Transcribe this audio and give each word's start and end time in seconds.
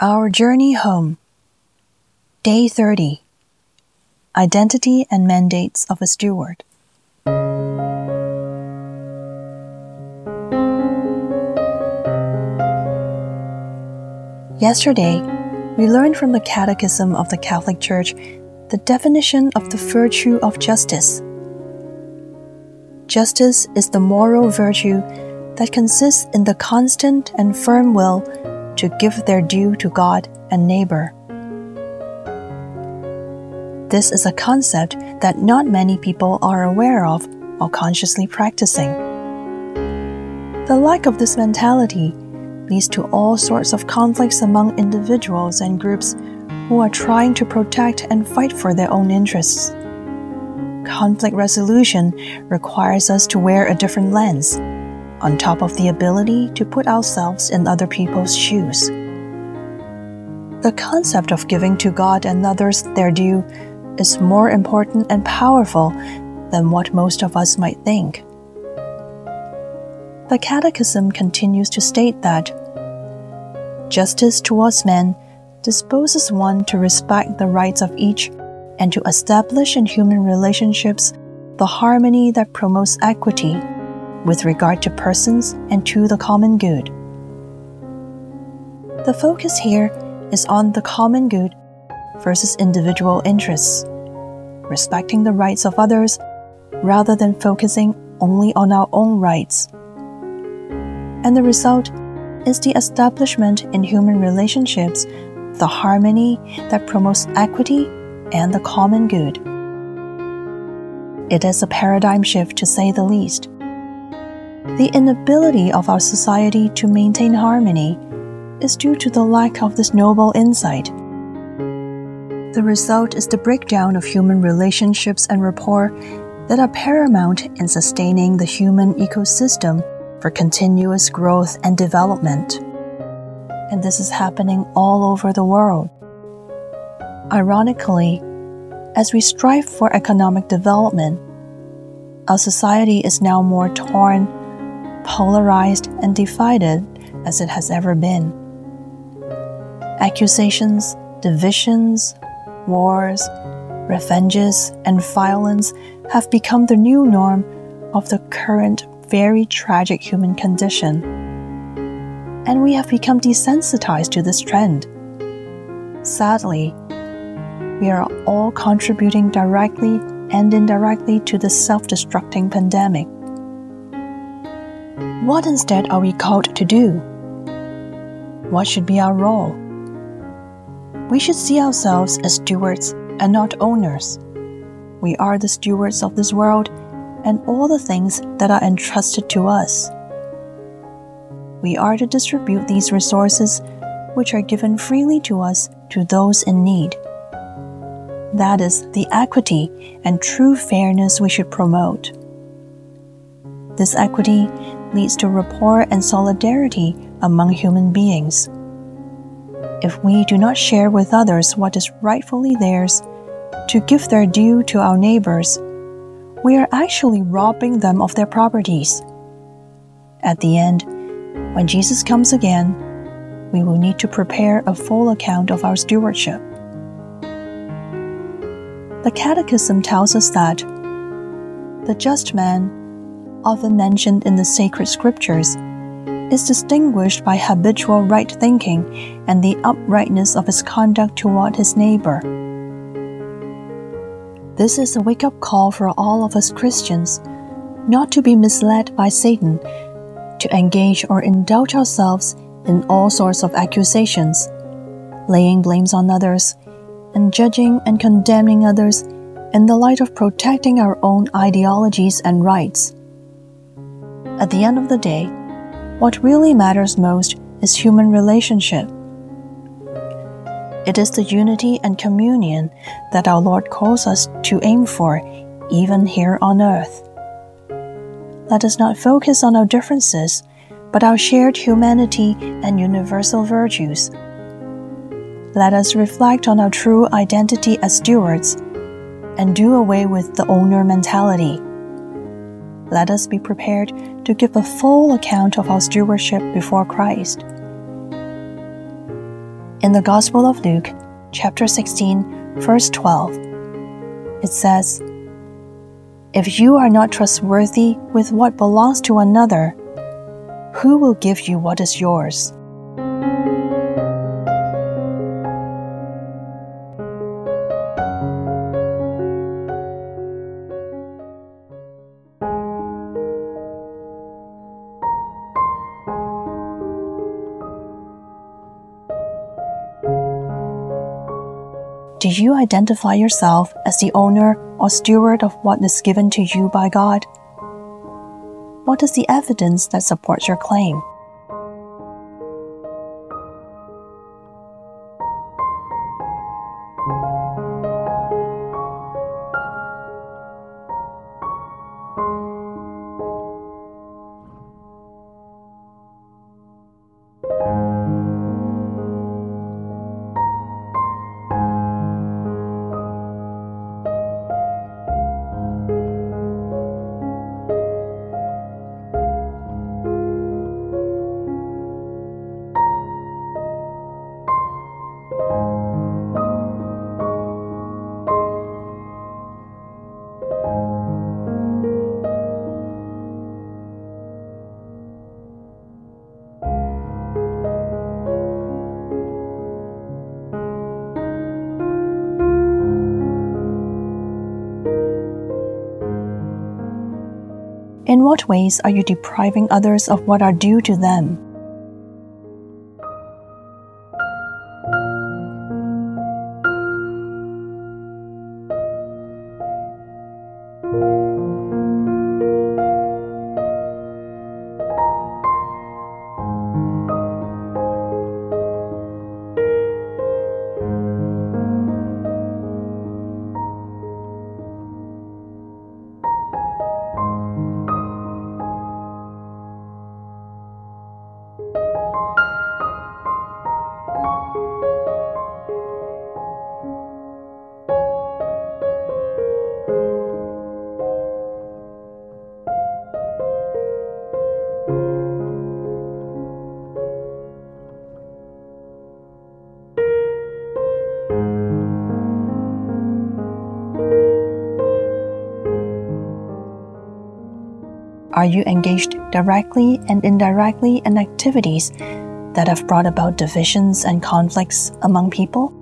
Our 0.00 0.28
Journey 0.28 0.72
Home, 0.72 1.18
Day 2.42 2.66
30 2.66 3.22
Identity 4.34 5.06
and 5.08 5.24
Mandates 5.24 5.86
of 5.88 6.02
a 6.02 6.06
Steward. 6.08 6.64
Yesterday, 14.60 15.20
we 15.78 15.86
learned 15.86 16.16
from 16.16 16.32
the 16.32 16.42
Catechism 16.44 17.14
of 17.14 17.28
the 17.28 17.38
Catholic 17.38 17.78
Church 17.78 18.14
the 18.70 18.80
definition 18.84 19.52
of 19.54 19.70
the 19.70 19.76
virtue 19.76 20.40
of 20.42 20.58
justice. 20.58 21.22
Justice 23.06 23.68
is 23.76 23.90
the 23.90 24.00
moral 24.00 24.50
virtue 24.50 25.00
that 25.54 25.70
consists 25.70 26.26
in 26.34 26.42
the 26.42 26.54
constant 26.56 27.30
and 27.38 27.56
firm 27.56 27.94
will 27.94 28.24
to 28.76 28.88
give 28.98 29.24
their 29.24 29.40
due 29.40 29.74
to 29.76 29.88
God 29.90 30.28
and 30.50 30.66
neighbor. 30.66 31.12
This 33.88 34.10
is 34.10 34.26
a 34.26 34.32
concept 34.32 34.96
that 35.20 35.38
not 35.38 35.66
many 35.66 35.96
people 35.98 36.38
are 36.42 36.64
aware 36.64 37.06
of 37.06 37.28
or 37.60 37.68
consciously 37.68 38.26
practicing. 38.26 38.92
The 40.66 40.76
lack 40.76 41.06
of 41.06 41.18
this 41.18 41.36
mentality 41.36 42.12
leads 42.68 42.88
to 42.88 43.04
all 43.04 43.36
sorts 43.36 43.72
of 43.72 43.86
conflicts 43.86 44.42
among 44.42 44.78
individuals 44.78 45.60
and 45.60 45.78
groups 45.78 46.16
who 46.68 46.80
are 46.80 46.88
trying 46.88 47.34
to 47.34 47.44
protect 47.44 48.06
and 48.10 48.26
fight 48.26 48.52
for 48.52 48.74
their 48.74 48.90
own 48.90 49.10
interests. 49.10 49.70
Conflict 50.84 51.36
resolution 51.36 52.10
requires 52.48 53.10
us 53.10 53.26
to 53.28 53.38
wear 53.38 53.66
a 53.68 53.74
different 53.74 54.12
lens 54.12 54.58
on 55.20 55.38
top 55.38 55.62
of 55.62 55.76
the 55.76 55.88
ability 55.88 56.50
to 56.50 56.64
put 56.64 56.86
ourselves 56.86 57.50
in 57.50 57.66
other 57.66 57.86
people's 57.86 58.36
shoes. 58.36 58.88
The 60.62 60.74
concept 60.76 61.30
of 61.30 61.48
giving 61.48 61.76
to 61.78 61.90
God 61.90 62.24
and 62.24 62.44
others 62.46 62.82
their 62.94 63.10
due 63.10 63.44
is 63.98 64.20
more 64.20 64.50
important 64.50 65.06
and 65.10 65.24
powerful 65.24 65.90
than 66.50 66.70
what 66.70 66.94
most 66.94 67.22
of 67.22 67.36
us 67.36 67.58
might 67.58 67.78
think. 67.84 68.24
The 70.30 70.38
Catechism 70.40 71.12
continues 71.12 71.68
to 71.70 71.80
state 71.80 72.22
that 72.22 72.50
justice 73.90 74.40
towards 74.40 74.84
men 74.84 75.14
disposes 75.62 76.32
one 76.32 76.64
to 76.64 76.78
respect 76.78 77.38
the 77.38 77.46
rights 77.46 77.82
of 77.82 77.94
each 77.96 78.30
and 78.78 78.92
to 78.92 79.02
establish 79.02 79.76
in 79.76 79.86
human 79.86 80.24
relationships 80.24 81.12
the 81.58 81.66
harmony 81.66 82.30
that 82.32 82.52
promotes 82.52 82.98
equity 83.02 83.54
with 84.24 84.44
regard 84.44 84.82
to 84.82 84.90
persons 84.90 85.52
and 85.70 85.86
to 85.86 86.08
the 86.08 86.16
common 86.16 86.58
good. 86.58 86.86
The 89.06 89.14
focus 89.14 89.58
here 89.58 89.90
is 90.32 90.46
on 90.46 90.72
the 90.72 90.82
common 90.82 91.28
good 91.28 91.54
versus 92.20 92.56
individual 92.56 93.22
interests, 93.24 93.84
respecting 94.68 95.24
the 95.24 95.32
rights 95.32 95.66
of 95.66 95.74
others 95.78 96.18
rather 96.82 97.14
than 97.14 97.38
focusing 97.40 97.94
only 98.20 98.54
on 98.54 98.72
our 98.72 98.88
own 98.92 99.20
rights. 99.20 99.68
And 101.24 101.36
the 101.36 101.42
result 101.42 101.90
is 102.46 102.60
the 102.60 102.72
establishment 102.76 103.64
in 103.74 103.82
human 103.82 104.20
relationships 104.20 105.06
the 105.58 105.66
harmony 105.66 106.36
that 106.70 106.86
promotes 106.86 107.26
equity 107.36 107.86
and 108.32 108.52
the 108.52 108.60
common 108.60 109.06
good. 109.06 109.38
It 111.32 111.44
is 111.44 111.62
a 111.62 111.68
paradigm 111.68 112.22
shift 112.22 112.56
to 112.58 112.66
say 112.66 112.90
the 112.90 113.04
least. 113.04 113.48
The 114.64 114.90
inability 114.94 115.70
of 115.72 115.90
our 115.90 116.00
society 116.00 116.70
to 116.70 116.88
maintain 116.88 117.34
harmony 117.34 117.98
is 118.62 118.76
due 118.76 118.96
to 118.96 119.10
the 119.10 119.22
lack 119.22 119.62
of 119.62 119.76
this 119.76 119.92
noble 119.92 120.32
insight. 120.34 120.86
The 122.54 122.62
result 122.64 123.14
is 123.14 123.28
the 123.28 123.36
breakdown 123.36 123.94
of 123.94 124.04
human 124.04 124.40
relationships 124.40 125.26
and 125.28 125.42
rapport 125.42 125.90
that 126.48 126.58
are 126.58 126.68
paramount 126.68 127.44
in 127.60 127.68
sustaining 127.68 128.38
the 128.38 128.46
human 128.46 128.94
ecosystem 128.94 129.82
for 130.22 130.30
continuous 130.30 131.10
growth 131.10 131.58
and 131.62 131.76
development. 131.76 132.54
And 133.70 133.82
this 133.82 134.00
is 134.00 134.08
happening 134.08 134.64
all 134.74 135.04
over 135.04 135.30
the 135.32 135.44
world. 135.44 135.90
Ironically, 137.30 138.22
as 138.96 139.12
we 139.12 139.20
strive 139.20 139.66
for 139.66 139.94
economic 139.94 140.48
development, 140.48 141.20
our 142.28 142.38
society 142.38 143.00
is 143.00 143.20
now 143.20 143.42
more 143.42 143.68
torn 143.68 144.26
polarized 145.04 145.86
and 146.02 146.14
divided 146.16 146.84
as 147.26 147.40
it 147.40 147.48
has 147.48 147.70
ever 147.70 147.94
been. 147.94 148.32
Accusations, 150.00 150.96
divisions, 151.20 152.14
wars, 152.66 153.26
revenges, 153.88 154.72
and 154.84 155.02
violence 155.14 155.72
have 156.12 156.30
become 156.30 156.66
the 156.66 156.76
new 156.76 157.06
norm 157.06 157.44
of 157.94 158.08
the 158.08 158.18
current 158.30 158.86
very 159.08 159.46
tragic 159.46 160.02
human 160.02 160.34
condition. 160.34 161.04
And 162.46 162.62
we 162.62 162.74
have 162.74 162.88
become 162.88 163.20
desensitized 163.20 164.10
to 164.10 164.22
this 164.22 164.40
trend. 164.40 164.86
Sadly, 166.06 166.74
we 167.80 167.90
are 167.90 168.04
all 168.26 168.50
contributing 168.52 169.30
directly 169.30 170.00
and 170.30 170.52
indirectly 170.52 171.20
to 171.20 171.38
the 171.38 171.50
self 171.50 171.86
destructing 171.86 172.50
pandemic. 172.50 173.06
What 175.24 175.46
instead 175.46 175.88
are 175.88 176.00
we 176.00 176.12
called 176.12 176.54
to 176.54 176.66
do? 176.66 176.90
What 178.50 178.68
should 178.68 178.84
be 178.84 179.00
our 179.00 179.14
role? 179.14 179.52
We 181.08 181.18
should 181.18 181.34
see 181.34 181.58
ourselves 181.58 182.18
as 182.18 182.34
stewards 182.34 182.92
and 183.20 183.32
not 183.32 183.54
owners. 183.58 184.18
We 185.00 185.16
are 185.16 185.38
the 185.38 185.48
stewards 185.48 186.02
of 186.02 186.14
this 186.14 186.34
world 186.34 186.68
and 187.24 187.40
all 187.46 187.68
the 187.68 187.78
things 187.78 188.20
that 188.38 188.50
are 188.50 188.62
entrusted 188.62 189.30
to 189.30 189.46
us. 189.46 189.88
We 191.62 191.78
are 191.78 191.96
to 191.96 192.06
distribute 192.06 192.68
these 192.68 192.92
resources, 192.92 193.62
which 194.12 194.34
are 194.34 194.42
given 194.42 194.76
freely 194.76 195.20
to 195.20 195.40
us, 195.40 195.70
to 195.88 196.04
those 196.04 196.42
in 196.42 196.62
need. 196.62 196.96
That 198.34 198.60
is 198.60 198.90
the 198.90 199.06
equity 199.10 199.98
and 200.04 200.20
true 200.20 200.54
fairness 200.54 201.18
we 201.18 201.30
should 201.30 201.50
promote. 201.50 202.12
This 203.78 203.96
equity 203.96 204.50
leads 204.94 205.16
to 205.16 205.28
rapport 205.28 205.86
and 205.90 206.04
solidarity 206.04 206.96
among 207.22 207.50
human 207.50 207.92
beings. 207.92 208.48
If 209.82 210.02
we 210.02 210.24
do 210.24 210.38
not 210.38 210.56
share 210.56 210.90
with 210.90 211.12
others 211.12 211.56
what 211.56 211.76
is 211.76 211.90
rightfully 212.00 212.56
theirs, 212.56 213.02
to 213.68 213.80
give 213.80 214.08
their 214.08 214.26
due 214.26 214.62
to 214.64 214.78
our 214.78 214.96
neighbors, 214.96 215.58
we 216.44 216.56
are 216.56 216.68
actually 216.72 217.22
robbing 217.22 217.80
them 217.80 218.00
of 218.02 218.14
their 218.14 218.26
properties. 218.26 219.02
At 220.22 220.40
the 220.40 220.58
end, 220.58 220.84
when 221.54 221.66
Jesus 221.66 222.02
comes 222.02 222.32
again, 222.32 222.74
we 223.52 223.62
will 223.62 223.78
need 223.78 223.98
to 224.00 224.08
prepare 224.08 224.62
a 224.66 224.74
full 224.74 225.10
account 225.10 225.50
of 225.50 225.64
our 225.64 225.76
stewardship. 225.76 226.40
The 229.02 229.12
Catechism 229.14 229.82
tells 229.82 230.16
us 230.16 230.30
that 230.30 230.58
the 231.86 231.94
just 231.94 232.34
man 232.34 232.83
often 233.44 233.76
mentioned 233.76 234.26
in 234.26 234.36
the 234.36 234.44
sacred 234.44 234.86
scriptures, 234.86 235.56
is 236.32 236.46
distinguished 236.46 237.24
by 237.24 237.36
habitual 237.36 238.02
right 238.02 238.30
thinking 238.30 238.84
and 239.28 239.42
the 239.42 239.56
uprightness 239.64 240.36
of 240.36 240.46
his 240.46 240.62
conduct 240.62 241.16
toward 241.16 241.54
his 241.54 241.76
neighbor. 241.76 242.20
This 244.56 244.78
is 244.78 244.96
a 244.96 245.00
wake 245.00 245.24
up 245.24 245.38
call 245.40 245.70
for 245.70 245.90
all 245.90 246.24
of 246.24 246.36
us 246.36 246.52
Christians 246.52 247.20
not 247.88 248.10
to 248.12 248.22
be 248.22 248.34
misled 248.34 248.94
by 248.96 249.08
Satan, 249.08 249.58
to 250.38 250.48
engage 250.52 251.04
or 251.10 251.22
indulge 251.22 251.74
ourselves 251.74 252.34
in 252.66 252.82
all 252.84 253.10
sorts 253.10 253.42
of 253.42 253.54
accusations, 253.54 254.48
laying 255.28 255.60
blames 255.60 255.92
on 255.92 256.10
others, 256.10 256.56
and 257.14 257.32
judging 257.32 257.80
and 257.86 258.00
condemning 258.00 258.64
others 258.64 259.02
in 259.52 259.66
the 259.66 259.76
light 259.76 260.00
of 260.00 260.14
protecting 260.14 260.80
our 260.80 260.98
own 261.02 261.28
ideologies 261.34 262.20
and 262.22 262.44
rights. 262.44 262.93
At 264.40 264.50
the 264.50 264.64
end 264.64 264.78
of 264.78 264.88
the 264.88 264.98
day, 264.98 265.26
what 266.00 266.22
really 266.22 266.54
matters 266.54 266.98
most 266.98 267.36
is 267.62 267.74
human 267.74 268.10
relationship. 268.10 268.90
It 270.86 270.98
is 270.98 271.12
the 271.12 271.22
unity 271.22 271.78
and 271.84 271.96
communion 271.96 272.68
that 273.12 273.28
our 273.28 273.40
Lord 273.40 273.70
calls 273.70 274.08
us 274.08 274.28
to 274.42 274.58
aim 274.64 274.86
for, 274.86 275.22
even 275.70 276.04
here 276.04 276.38
on 276.42 276.60
earth. 276.60 277.08
Let 278.50 278.64
us 278.64 278.78
not 278.78 278.98
focus 278.98 279.44
on 279.44 279.54
our 279.54 279.66
differences, 279.66 280.42
but 280.90 281.04
our 281.04 281.16
shared 281.16 281.56
humanity 281.56 282.36
and 282.40 282.80
universal 282.80 283.44
virtues. 283.44 284.10
Let 285.54 285.72
us 285.72 285.94
reflect 285.94 286.48
on 286.48 286.58
our 286.58 286.70
true 286.70 287.06
identity 287.12 287.78
as 287.78 287.96
stewards 287.96 288.56
and 289.38 289.54
do 289.54 289.74
away 289.74 290.06
with 290.06 290.34
the 290.34 290.46
owner 290.48 290.82
mentality 290.82 291.60
let 292.90 293.10
us 293.10 293.26
be 293.26 293.38
prepared 293.38 293.92
to 294.24 294.34
give 294.34 294.56
a 294.56 294.62
full 294.62 295.14
account 295.14 295.58
of 295.58 295.70
our 295.70 295.80
stewardship 295.80 296.42
before 296.52 296.84
Christ. 296.84 297.42
In 299.82 299.92
the 299.92 300.02
Gospel 300.02 300.46
of 300.46 300.64
Luke, 300.64 300.90
chapter 301.32 301.66
16, 301.66 302.60
verse 302.60 302.88
12, 302.90 303.36
it 304.42 304.50
says, 304.50 305.02
If 306.32 306.58
you 306.58 306.76
are 306.76 306.90
not 306.90 307.12
trustworthy 307.12 307.96
with 308.12 308.32
what 308.32 308.56
belongs 308.56 309.00
to 309.02 309.18
another, 309.18 309.74
who 310.74 310.98
will 310.98 311.14
give 311.14 311.48
you 311.48 311.58
what 311.58 311.80
is 311.80 312.00
yours? 312.00 312.52
Do 332.24 332.30
you 332.30 332.54
identify 332.54 333.12
yourself 333.12 333.74
as 333.84 333.98
the 333.98 334.10
owner 334.14 334.54
or 334.78 334.88
steward 334.88 335.44
of 335.44 335.52
what 335.62 335.84
is 335.84 336.00
given 336.00 336.30
to 336.30 336.40
you 336.40 336.70
by 336.72 336.88
God? 336.88 337.22
What 338.86 339.02
is 339.02 339.12
the 339.12 339.28
evidence 339.28 339.88
that 339.88 340.04
supports 340.04 340.48
your 340.48 340.56
claim? 340.56 341.02
In 398.06 398.22
what 398.22 398.48
ways 398.48 398.80
are 398.80 398.90
you 398.90 399.02
depriving 399.02 399.66
others 399.70 400.08
of 400.08 400.26
what 400.26 400.42
are 400.42 400.52
due 400.52 400.80
to 400.82 400.96
them? 400.96 401.43
Are 458.34 458.44
you 458.44 458.64
engaged 458.66 459.16
directly 459.30 460.00
and 460.08 460.24
indirectly 460.24 461.00
in 461.04 461.18
activities 461.18 461.92
that 462.54 462.66
have 462.66 462.84
brought 462.88 463.06
about 463.06 463.36
divisions 463.36 464.04
and 464.04 464.20
conflicts 464.20 464.90
among 465.02 465.30
people? 465.30 465.72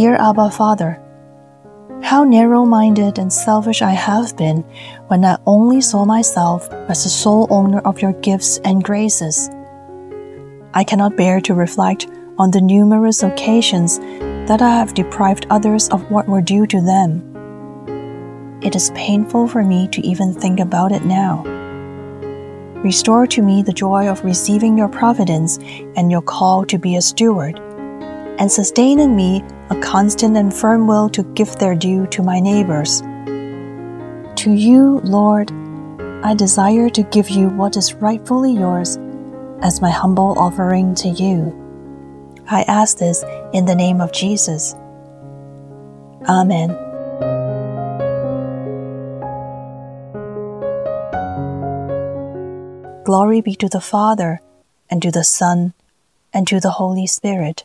Dear 0.00 0.16
Abba 0.16 0.50
Father, 0.50 0.98
how 2.02 2.24
narrow 2.24 2.64
minded 2.64 3.18
and 3.18 3.30
selfish 3.30 3.82
I 3.82 3.90
have 3.90 4.34
been 4.34 4.62
when 5.08 5.22
I 5.26 5.36
only 5.44 5.82
saw 5.82 6.06
myself 6.06 6.66
as 6.88 7.04
the 7.04 7.10
sole 7.10 7.46
owner 7.50 7.80
of 7.80 8.00
your 8.00 8.14
gifts 8.14 8.56
and 8.64 8.82
graces. 8.82 9.50
I 10.72 10.84
cannot 10.84 11.18
bear 11.18 11.38
to 11.42 11.52
reflect 11.52 12.08
on 12.38 12.50
the 12.50 12.62
numerous 12.62 13.22
occasions 13.22 13.98
that 14.48 14.62
I 14.62 14.70
have 14.70 14.94
deprived 14.94 15.46
others 15.50 15.90
of 15.90 16.10
what 16.10 16.26
were 16.26 16.40
due 16.40 16.66
to 16.68 16.80
them. 16.80 17.20
It 18.62 18.74
is 18.74 18.92
painful 18.94 19.48
for 19.48 19.62
me 19.62 19.86
to 19.88 20.00
even 20.00 20.32
think 20.32 20.60
about 20.60 20.92
it 20.92 21.04
now. 21.04 21.42
Restore 22.82 23.26
to 23.26 23.42
me 23.42 23.60
the 23.60 23.74
joy 23.74 24.08
of 24.08 24.24
receiving 24.24 24.78
your 24.78 24.88
providence 24.88 25.58
and 25.94 26.10
your 26.10 26.22
call 26.22 26.64
to 26.64 26.78
be 26.78 26.96
a 26.96 27.02
steward 27.02 27.60
and 28.40 28.50
sustain 28.50 28.98
in 28.98 29.14
me 29.14 29.44
a 29.68 29.78
constant 29.80 30.34
and 30.34 30.52
firm 30.52 30.86
will 30.86 31.10
to 31.10 31.22
give 31.34 31.54
their 31.56 31.74
due 31.74 32.06
to 32.06 32.22
my 32.22 32.40
neighbors. 32.40 33.02
To 34.42 34.50
you, 34.50 35.00
Lord, 35.04 35.52
I 36.24 36.34
desire 36.34 36.88
to 36.88 37.02
give 37.02 37.28
you 37.28 37.50
what 37.50 37.76
is 37.76 37.92
rightfully 37.94 38.54
yours 38.54 38.98
as 39.60 39.82
my 39.82 39.90
humble 39.90 40.38
offering 40.38 40.94
to 40.96 41.08
you. 41.08 41.54
I 42.50 42.62
ask 42.62 42.96
this 42.96 43.22
in 43.52 43.66
the 43.66 43.74
name 43.74 44.00
of 44.00 44.10
Jesus. 44.10 44.74
Amen. 46.26 46.70
Glory 53.04 53.42
be 53.42 53.54
to 53.56 53.68
the 53.68 53.80
Father, 53.82 54.40
and 54.88 55.02
to 55.02 55.10
the 55.10 55.24
Son, 55.24 55.74
and 56.32 56.46
to 56.46 56.58
the 56.58 56.70
Holy 56.70 57.06
Spirit 57.06 57.64